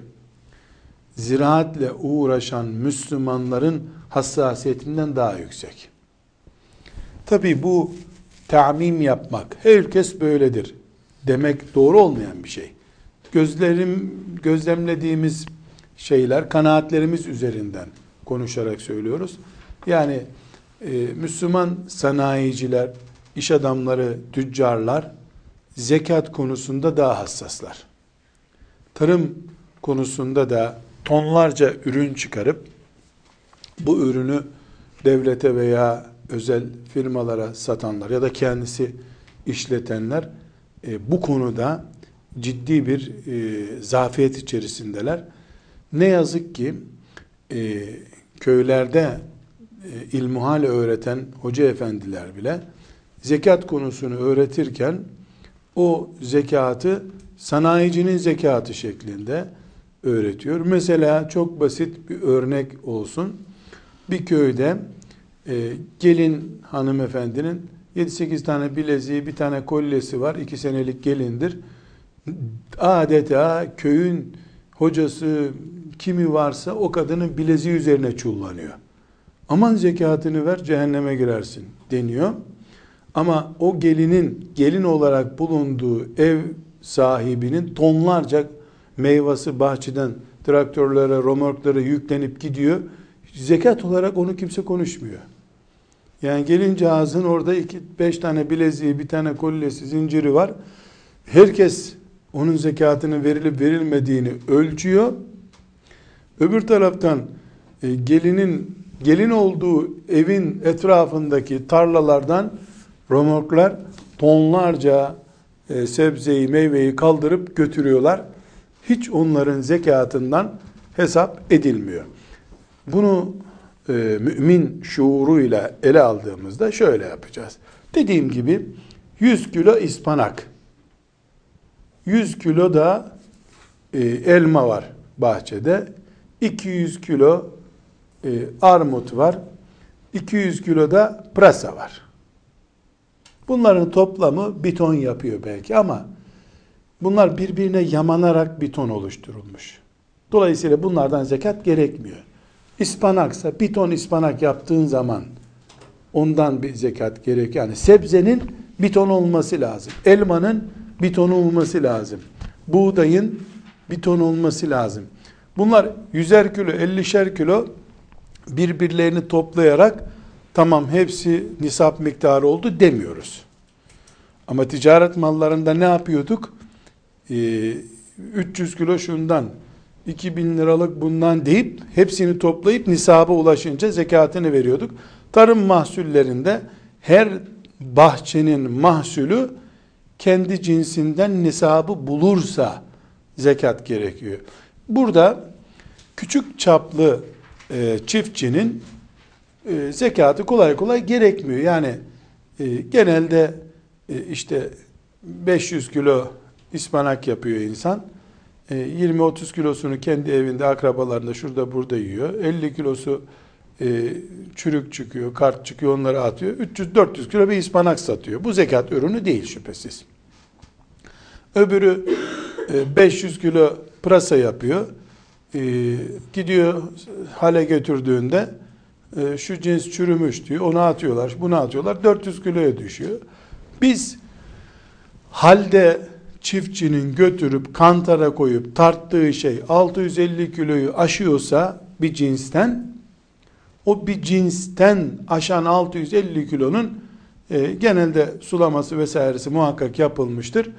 [1.16, 5.88] ziraatle uğraşan Müslümanların hassasiyetinden daha yüksek.
[7.26, 7.92] Tabi bu
[8.48, 10.74] tamim yapmak, herkes böyledir
[11.26, 12.72] demek doğru olmayan bir şey.
[13.32, 15.46] Gözlerim, gözlemlediğimiz
[15.96, 17.88] şeyler, kanaatlerimiz üzerinden
[18.24, 19.38] konuşarak söylüyoruz.
[19.86, 20.20] Yani
[20.80, 22.90] e, Müslüman sanayiciler,
[23.36, 25.10] iş adamları, tüccarlar
[25.76, 27.82] zekat konusunda daha hassaslar.
[28.94, 29.34] Tarım
[29.82, 32.66] konusunda da tonlarca ürün çıkarıp
[33.80, 34.42] bu ürünü
[35.04, 36.64] devlete veya özel
[36.94, 38.96] firmalara satanlar ya da kendisi
[39.46, 40.28] işletenler
[40.86, 41.84] e, bu konuda
[42.40, 45.24] ciddi bir e, zafiyet içerisindeler.
[45.92, 46.74] Ne yazık ki
[47.52, 47.88] e,
[48.40, 49.20] köylerde
[49.84, 52.60] e, ilmuhal öğreten hoca efendiler bile
[53.22, 54.98] zekat konusunu öğretirken
[55.76, 57.02] o zekatı
[57.36, 59.44] sanayicinin zekatı şeklinde
[60.02, 60.60] öğretiyor.
[60.60, 63.32] Mesela çok basit bir örnek olsun.
[64.10, 64.76] Bir köyde
[65.48, 70.34] e, gelin hanımefendinin 7-8 tane bileziği, bir tane kolyesi var.
[70.34, 71.58] 2 senelik gelindir.
[72.78, 74.36] Adeta köyün
[74.72, 75.48] hocası
[75.98, 78.72] kimi varsa o kadının bileziği üzerine çullanıyor.
[79.48, 82.32] Aman zekatını ver cehenneme girersin deniyor.
[83.14, 86.38] Ama o gelinin gelin olarak bulunduğu ev
[86.82, 88.48] sahibinin tonlarca
[88.96, 90.10] meyvası bahçeden
[90.44, 92.80] traktörlere, romorklara yüklenip gidiyor.
[93.34, 95.20] Zekat olarak onu kimse konuşmuyor.
[96.22, 100.50] Yani gelin ağzın orada iki, beş tane bileziği, bir tane kolyesi, zinciri var.
[101.26, 101.94] Herkes
[102.32, 105.12] onun zekatının verilip verilmediğini ölçüyor.
[106.40, 107.22] Öbür taraftan
[107.82, 112.52] e, gelinin gelin olduğu evin etrafındaki tarlalardan
[113.12, 113.76] romorklar
[114.18, 115.14] tonlarca
[115.70, 118.22] e, sebzeyi, meyveyi kaldırıp götürüyorlar.
[118.88, 120.52] Hiç onların zekatından
[120.96, 122.04] hesap edilmiyor.
[122.86, 123.36] Bunu
[123.88, 127.56] e, mümin şuuruyla ele aldığımızda şöyle yapacağız.
[127.94, 128.66] Dediğim gibi
[129.20, 130.46] 100 kilo ispanak,
[132.06, 133.12] 100 kilo da
[133.92, 135.88] e, elma var bahçede,
[136.40, 137.50] 200 kilo
[138.24, 138.30] e,
[138.62, 139.38] armut var,
[140.12, 142.11] 200 kilo da pırasa var.
[143.48, 146.06] Bunların toplamı bir ton yapıyor belki ama
[147.02, 149.78] bunlar birbirine yamanarak bir ton oluşturulmuş.
[150.32, 152.24] Dolayısıyla bunlardan zekat gerekmiyor.
[152.78, 155.24] İspanaksa bir ton ispanak yaptığın zaman
[156.12, 157.54] ondan bir zekat gerek.
[157.54, 158.42] Yani sebzenin
[158.78, 159.92] bir ton olması lazım.
[160.04, 160.70] Elmanın
[161.02, 162.20] bir ton olması lazım.
[162.68, 163.40] Buğdayın
[163.90, 165.04] bir ton olması lazım.
[165.56, 167.66] Bunlar yüzer kilo, ellişer kilo
[168.48, 170.04] birbirlerini toplayarak
[170.54, 173.42] tamam hepsi nisap miktarı oldu demiyoruz.
[174.48, 176.52] Ama ticaret mallarında ne yapıyorduk?
[177.30, 177.74] Ee,
[178.34, 179.50] 300 kilo şundan,
[180.06, 184.90] 2000 liralık bundan deyip hepsini toplayıp nisaba ulaşınca zekatını veriyorduk.
[185.32, 186.60] Tarım mahsullerinde
[187.00, 187.28] her
[187.80, 189.50] bahçenin mahsulü
[190.18, 192.82] kendi cinsinden nisabı bulursa
[193.38, 194.38] zekat gerekiyor.
[194.88, 195.44] Burada
[196.16, 197.20] küçük çaplı
[197.70, 198.82] e, çiftçinin
[199.66, 201.60] e, zekatı kolay kolay gerekmiyor.
[201.60, 201.98] Yani
[202.60, 203.54] e, genelde
[204.08, 204.70] e, işte
[205.22, 206.28] 500 kilo
[206.72, 208.06] ispanak yapıyor insan.
[208.70, 212.34] 20-30 e, kilosunu kendi evinde, akrabalarında, şurada burada yiyor.
[212.34, 213.22] 50 kilosu
[213.80, 214.14] e,
[214.56, 216.56] çürük çıkıyor, kart çıkıyor, onları atıyor.
[216.56, 218.44] 300-400 kilo bir ıspanak satıyor.
[218.44, 220.04] Bu zekat ürünü değil şüphesiz.
[221.54, 222.06] Öbürü
[222.96, 224.86] 500 kilo pırasa yapıyor.
[226.32, 226.82] Gidiyor
[227.34, 228.48] hale götürdüğünde
[229.36, 230.60] şu cins çürümüş diyor.
[230.60, 232.04] Onu atıyorlar, bunu atıyorlar.
[232.04, 233.20] 400 kiloya düşüyor.
[233.82, 234.18] Biz
[235.30, 236.00] halde
[236.40, 242.92] çiftçinin götürüp kantara koyup tarttığı şey 650 kiloyu aşıyorsa bir cinsten
[243.86, 247.00] o bir cinsten aşan 650 kilonun
[247.50, 250.70] e, genelde sulaması vesairesi muhakkak yapılmıştır.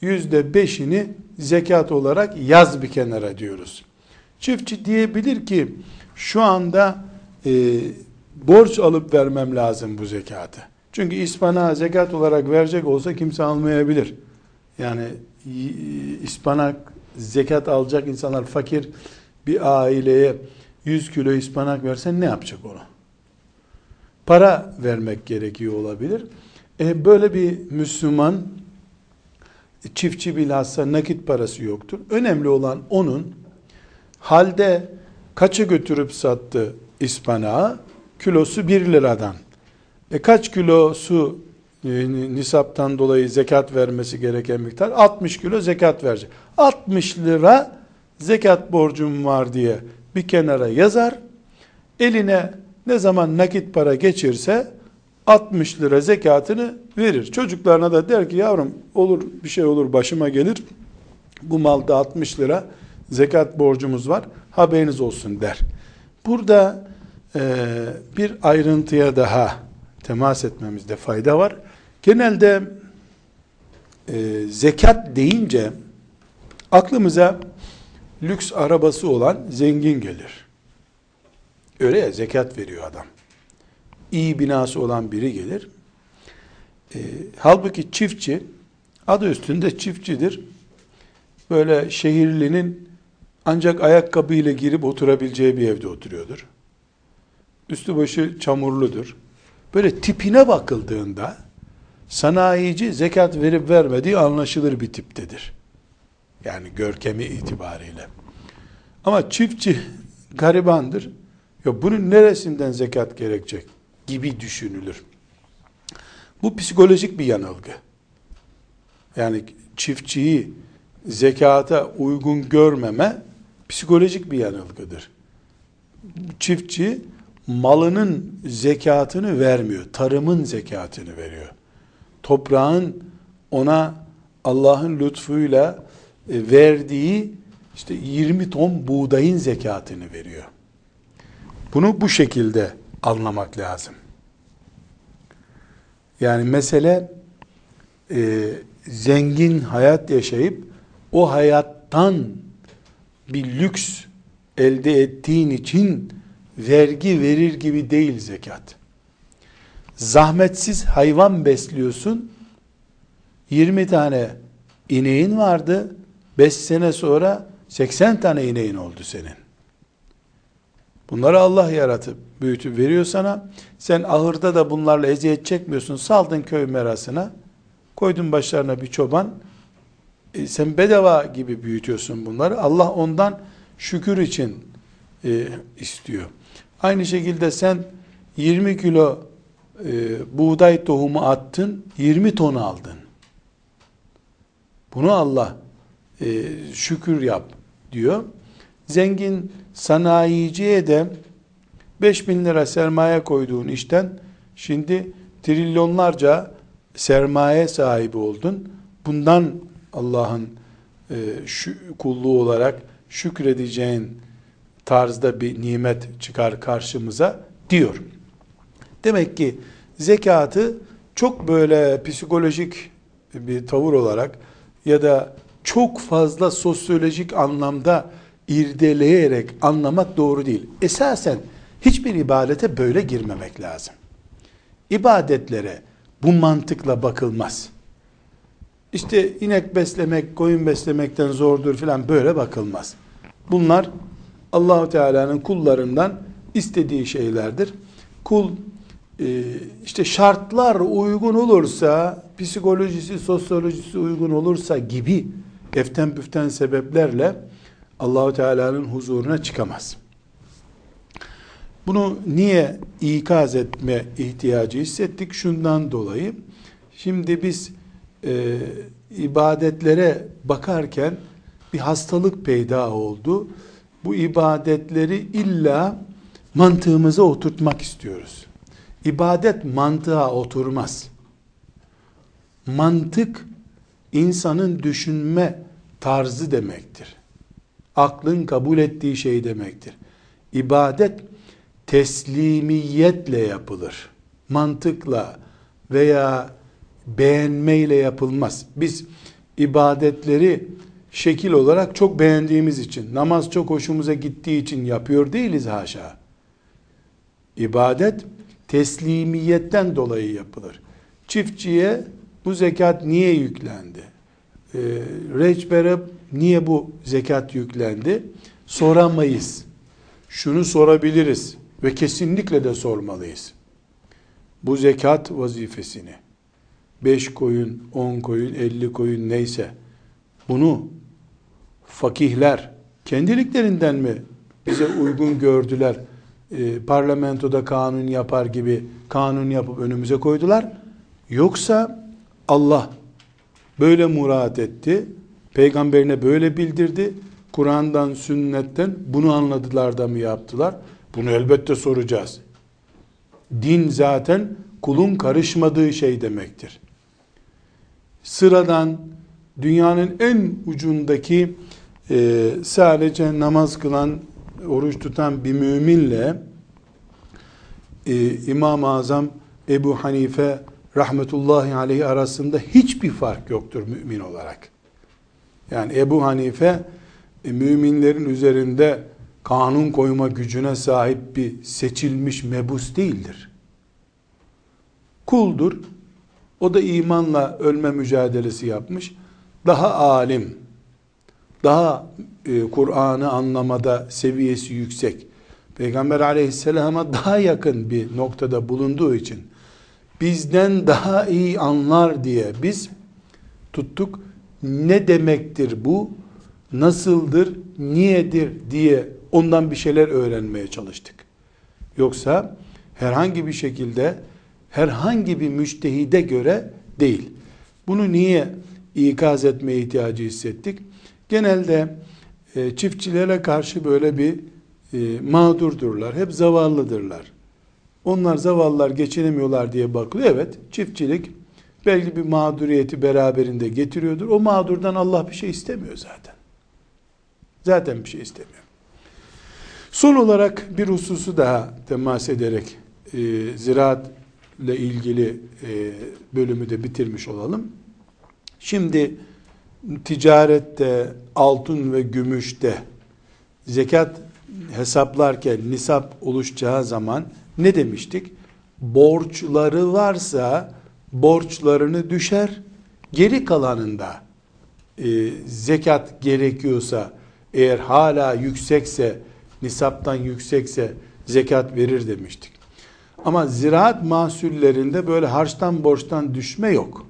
[0.00, 1.06] Yüzde beşini
[1.38, 3.84] zekat olarak yaz bir kenara diyoruz.
[4.40, 5.74] Çiftçi diyebilir ki
[6.14, 7.04] şu anda
[7.46, 7.80] e,
[8.34, 10.60] borç alıp vermem lazım bu zekatı.
[10.92, 14.14] Çünkü ispanağı zekat olarak verecek olsa kimse almayabilir.
[14.78, 15.08] Yani
[16.24, 16.76] ıspanak
[17.16, 18.88] zekat alacak insanlar fakir
[19.46, 20.36] bir aileye
[20.84, 22.80] 100 kilo ıspanak versen ne yapacak onu?
[24.26, 26.24] Para vermek gerekiyor olabilir.
[26.80, 28.42] E böyle bir Müslüman
[29.94, 31.98] çiftçi bilhassa nakit parası yoktur.
[32.10, 33.34] Önemli olan onun
[34.18, 34.88] halde
[35.34, 37.78] kaça götürüp sattı ıspanağı?
[38.18, 39.34] Kilosu 1 liradan.
[40.12, 41.38] E kaç kilosu
[41.84, 41.88] e,
[42.34, 46.30] nisaptan dolayı zekat vermesi gereken miktar 60 kilo zekat verecek.
[46.56, 47.76] 60 lira
[48.18, 49.76] zekat borcum var diye
[50.14, 51.18] bir kenara yazar.
[52.00, 52.50] Eline
[52.86, 54.72] ne zaman nakit para geçirse
[55.26, 57.32] 60 lira zekatını verir.
[57.32, 60.62] Çocuklarına da der ki yavrum olur bir şey olur başıma gelir.
[61.42, 62.64] Bu malda 60 lira
[63.10, 64.24] zekat borcumuz var.
[64.50, 65.58] Haberiniz olsun der.
[66.26, 66.88] Burada
[67.36, 67.40] e,
[68.16, 69.56] bir ayrıntıya daha
[70.02, 71.56] temas etmemizde fayda var.
[72.02, 72.62] Genelde
[74.08, 75.72] e, zekat deyince
[76.72, 77.40] aklımıza
[78.22, 80.44] lüks arabası olan zengin gelir.
[81.80, 83.06] Öyle ya zekat veriyor adam.
[84.12, 85.68] İyi binası olan biri gelir.
[86.94, 86.98] E,
[87.38, 88.42] halbuki çiftçi
[89.06, 90.40] adı üstünde çiftçidir.
[91.50, 92.88] Böyle şehirlinin
[93.44, 96.46] ancak ayakkabıyla girip oturabileceği bir evde oturuyordur.
[97.68, 99.16] Üstü başı çamurludur.
[99.74, 101.36] Böyle tipine bakıldığında
[102.08, 105.52] sanayici zekat verip vermediği anlaşılır bir tiptedir.
[106.44, 108.06] Yani görkemi itibariyle.
[109.04, 109.80] Ama çiftçi
[110.34, 111.10] garibandır.
[111.64, 113.66] Ya bunun neresinden zekat gerekecek
[114.06, 115.04] gibi düşünülür.
[116.42, 117.70] Bu psikolojik bir yanılgı.
[119.16, 119.44] Yani
[119.76, 120.52] çiftçiyi
[121.06, 123.22] zekata uygun görmeme
[123.74, 125.10] psikolojik bir yanılgıdır.
[126.40, 127.00] Çiftçi
[127.46, 129.84] malının zekatını vermiyor.
[129.92, 131.50] Tarımın zekatını veriyor.
[132.22, 133.04] Toprağın
[133.50, 133.94] ona
[134.44, 135.84] Allah'ın lütfuyla
[136.28, 137.34] e, verdiği
[137.74, 140.44] işte 20 ton buğdayın zekatını veriyor.
[141.74, 142.70] Bunu bu şekilde
[143.02, 143.94] anlamak lazım.
[146.20, 147.12] Yani mesele
[148.10, 148.50] e,
[148.86, 150.64] zengin hayat yaşayıp
[151.12, 152.26] o hayattan
[153.28, 154.04] bir lüks
[154.58, 156.12] elde ettiğin için
[156.58, 158.76] vergi verir gibi değil zekat.
[159.96, 162.30] Zahmetsiz hayvan besliyorsun.
[163.50, 164.30] 20 tane
[164.88, 165.96] ineğin vardı.
[166.38, 169.34] 5 sene sonra 80 tane ineğin oldu senin.
[171.10, 173.50] Bunları Allah yaratıp büyütüp veriyor sana.
[173.78, 175.96] Sen ahırda da bunlarla eziyet çekmiyorsun.
[175.96, 177.32] Saldın köy merasına.
[177.96, 179.30] Koydun başlarına bir çoban.
[180.34, 182.60] E, sen bedava gibi büyütüyorsun bunları.
[182.60, 183.40] Allah ondan
[183.78, 184.64] şükür için
[185.24, 186.24] e, istiyor.
[186.80, 187.78] Aynı şekilde sen
[188.36, 189.18] 20 kilo
[189.84, 192.96] e, buğday tohumu attın, 20 ton aldın.
[194.94, 195.56] Bunu Allah
[196.20, 196.26] e,
[196.72, 197.52] şükür yap
[197.92, 198.24] diyor.
[198.86, 201.06] Zengin sanayiciye de
[202.00, 204.18] 5 bin lira sermaye koyduğun işten
[204.56, 206.50] şimdi trilyonlarca
[206.94, 208.68] sermaye sahibi oldun.
[209.06, 209.54] Bundan
[209.94, 210.48] Allah'ın
[211.10, 211.16] e,
[211.46, 214.20] şu kulluğu olarak şükredeceğin
[214.84, 217.40] tarzda bir nimet çıkar karşımıza
[217.70, 218.02] diyor.
[219.04, 219.60] Demek ki
[219.98, 220.74] zekatı
[221.14, 222.90] çok böyle psikolojik
[223.34, 224.38] bir tavır olarak
[224.84, 228.10] ya da çok fazla sosyolojik anlamda
[228.48, 230.66] irdeleyerek anlamak doğru değil.
[230.82, 231.38] Esasen
[231.80, 233.94] hiçbir ibadete böyle girmemek lazım.
[234.90, 235.82] İbadetlere
[236.22, 237.68] bu mantıkla bakılmaz.
[238.94, 242.94] İşte inek beslemek, koyun beslemekten zordur filan böyle bakılmaz.
[243.50, 243.90] Bunlar
[244.52, 246.20] Allahu Teala'nın kullarından
[246.54, 247.74] istediği şeylerdir.
[248.24, 248.50] Kul
[249.20, 249.44] e,
[249.84, 255.26] işte şartlar uygun olursa, psikolojisi, sosyolojisi uygun olursa gibi
[255.72, 257.36] eften püften sebeplerle
[257.98, 259.96] Allahu Teala'nın huzuruna çıkamaz.
[261.86, 265.32] Bunu niye ikaz etme ihtiyacı hissettik?
[265.32, 266.34] Şundan dolayı.
[266.96, 267.72] Şimdi biz
[268.26, 268.58] e,
[269.16, 271.16] ibadetlere bakarken
[271.72, 273.48] bir hastalık peyda oldu.
[274.04, 275.96] Bu ibadetleri illa
[276.54, 278.46] mantığımıza oturtmak istiyoruz.
[279.04, 281.08] İbadet mantığa oturmaz.
[282.66, 283.46] Mantık
[284.12, 285.62] insanın düşünme
[286.00, 287.16] tarzı demektir.
[287.96, 289.96] Aklın kabul ettiği şey demektir.
[290.52, 291.20] İbadet
[291.86, 294.08] teslimiyetle yapılır.
[294.48, 295.38] Mantıkla
[295.90, 296.50] veya
[297.06, 298.66] beğenmeyle yapılmaz.
[298.76, 299.04] Biz
[299.58, 300.68] ibadetleri
[301.10, 306.16] şekil olarak çok beğendiğimiz için, namaz çok hoşumuza gittiği için yapıyor değiliz haşa.
[307.56, 308.24] İbadet
[308.68, 310.80] teslimiyetten dolayı yapılır.
[311.28, 312.04] Çiftçiye
[312.44, 314.04] bu zekat niye yüklendi?
[314.74, 314.78] Ee,
[315.38, 315.98] reçbere
[316.32, 318.22] niye bu zekat yüklendi?
[318.66, 319.64] Soramayız.
[320.28, 323.52] Şunu sorabiliriz ve kesinlikle de sormalıyız.
[324.62, 326.23] Bu zekat vazifesini
[327.04, 329.70] 5 koyun, 10 koyun, 50 koyun neyse
[330.48, 330.86] bunu
[331.86, 332.70] fakihler
[333.04, 334.22] kendiliklerinden mi
[334.66, 335.96] bize uygun gördüler?
[336.50, 340.72] E, parlamentoda kanun yapar gibi kanun yapıp önümüze koydular.
[341.30, 342.08] Yoksa
[342.48, 342.90] Allah
[343.80, 345.06] böyle murat etti.
[345.54, 347.14] Peygamberine böyle bildirdi.
[347.52, 350.76] Kur'an'dan, sünnetten bunu anladılar da mı yaptılar?
[351.16, 352.40] Bunu elbette soracağız.
[353.62, 356.80] Din zaten kulun karışmadığı şey demektir.
[358.24, 358.98] Sıradan
[359.62, 361.56] dünyanın en ucundaki
[362.10, 364.20] e, sadece namaz kılan,
[364.68, 366.42] oruç tutan bir müminle
[368.06, 369.28] e, İmam-ı Azam
[369.68, 370.60] Ebu Hanife
[370.96, 374.68] rahmetullahi aleyhi arasında hiçbir fark yoktur mümin olarak.
[375.70, 376.80] Yani Ebu Hanife
[377.44, 379.02] e, müminlerin üzerinde
[379.42, 383.50] kanun koyma gücüne sahip bir seçilmiş mebus değildir.
[385.26, 385.76] Kuldur.
[386.64, 389.14] O da imanla ölme mücadelesi yapmış.
[389.66, 390.58] Daha alim,
[391.64, 392.06] daha
[392.46, 395.26] e, Kur'an'ı anlamada seviyesi yüksek,
[395.76, 399.42] Peygamber aleyhisselama daha yakın bir noktada bulunduğu için
[400.20, 402.90] bizden daha iyi anlar diye biz
[403.72, 404.20] tuttuk.
[404.62, 406.10] Ne demektir bu?
[406.72, 407.52] Nasıldır?
[407.78, 411.14] Niyedir diye ondan bir şeyler öğrenmeye çalıştık.
[411.96, 412.56] Yoksa
[412.94, 414.14] herhangi bir şekilde
[414.74, 416.70] herhangi bir müştehide göre
[417.00, 417.30] değil.
[417.86, 418.48] Bunu niye
[418.94, 420.78] ikaz etmeye ihtiyacı hissettik?
[421.28, 421.96] Genelde
[422.56, 424.40] e, çiftçilere karşı böyle bir
[424.92, 426.14] e, mağdurdurlar.
[426.16, 427.32] Hep zavallıdırlar.
[428.04, 430.30] Onlar zavallılar geçinemiyorlar diye bakılıyor.
[430.30, 431.30] Evet, çiftçilik
[431.86, 434.28] belki bir mağduriyeti beraberinde getiriyordur.
[434.28, 436.34] O mağdurdan Allah bir şey istemiyor zaten.
[437.62, 438.62] Zaten bir şey istemiyor.
[439.90, 442.76] Son olarak bir hususu daha temas ederek
[443.12, 443.18] e,
[443.56, 444.23] ziraat
[444.62, 445.92] ile ilgili e,
[446.34, 447.72] bölümü de bitirmiş olalım.
[448.60, 449.16] Şimdi
[450.04, 452.82] ticarette, altın ve gümüşte
[453.66, 454.20] zekat
[454.76, 457.24] hesaplarken nisap oluşacağı zaman
[457.58, 458.32] ne demiştik?
[458.80, 460.74] Borçları varsa
[461.12, 462.60] borçlarını düşer,
[463.12, 464.22] geri kalanında
[464.98, 467.12] e, zekat gerekiyorsa
[467.54, 469.18] eğer hala yüksekse
[469.62, 470.92] nisaptan yüksekse
[471.26, 472.53] zekat verir demiştik.
[473.24, 477.06] Ama ziraat mahsullerinde böyle harçtan borçtan düşme yok.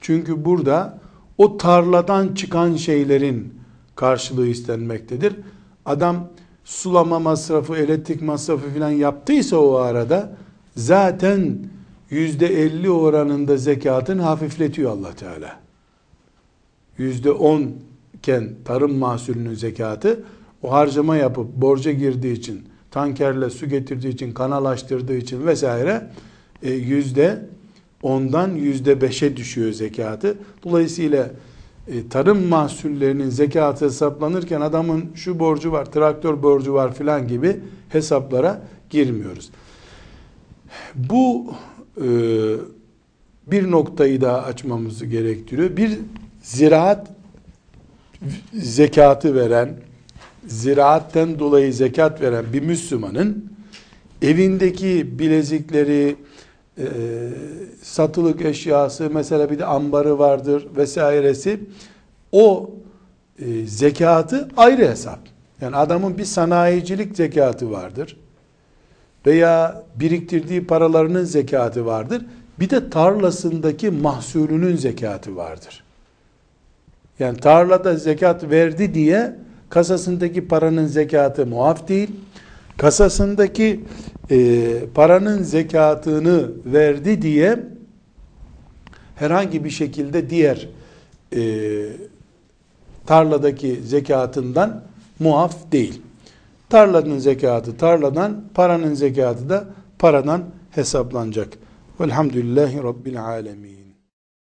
[0.00, 0.98] Çünkü burada
[1.38, 3.54] o tarladan çıkan şeylerin
[3.96, 5.36] karşılığı istenmektedir.
[5.84, 6.28] Adam
[6.64, 10.36] sulama masrafı, elektrik masrafı filan yaptıysa o arada
[10.76, 11.58] zaten
[12.10, 15.60] yüzde elli oranında zekatın hafifletiyor allah Teala.
[16.98, 17.70] Yüzde on
[18.14, 20.24] iken tarım mahsulünün zekatı
[20.62, 26.10] o harcama yapıp borca girdiği için tankerle su getirdiği için kanal açtırdığı için vesaire
[26.62, 27.46] e, yüzde
[28.02, 30.38] ondan yüzde beşe düşüyor zekatı.
[30.64, 31.30] Dolayısıyla
[31.88, 38.62] e, tarım mahsullerinin zekatı hesaplanırken adamın şu borcu var, traktör borcu var filan gibi hesaplara
[38.90, 39.50] girmiyoruz.
[40.94, 41.54] Bu
[41.96, 42.06] e,
[43.46, 45.76] bir noktayı daha açmamızı gerektiriyor.
[45.76, 45.98] Bir
[46.42, 47.08] ziraat
[48.54, 49.76] zekatı veren,
[50.46, 53.52] ziraatten dolayı zekat veren bir Müslümanın
[54.22, 56.16] evindeki bilezikleri,
[56.78, 56.86] e,
[57.82, 61.60] satılık eşyası, mesela bir de ambarı vardır vesairesi,
[62.32, 62.70] o
[63.38, 65.18] e, zekatı ayrı hesap.
[65.60, 68.16] Yani adamın bir sanayicilik zekatı vardır.
[69.26, 72.26] Veya biriktirdiği paralarının zekatı vardır.
[72.60, 75.84] Bir de tarlasındaki mahsulünün zekatı vardır.
[77.18, 79.36] Yani tarlada zekat verdi diye
[79.72, 82.10] kasasındaki paranın zekatı muaf değil.
[82.76, 83.80] Kasasındaki
[84.30, 87.58] e, paranın zekatını verdi diye
[89.14, 90.68] herhangi bir şekilde diğer
[91.36, 91.42] e,
[93.06, 94.82] tarladaki zekatından
[95.18, 96.02] muaf değil.
[96.68, 99.64] Tarlanın zekatı tarladan, paranın zekatı da
[99.98, 101.48] paradan hesaplanacak.
[102.00, 103.81] Velhamdülillahi Rabbil alemin.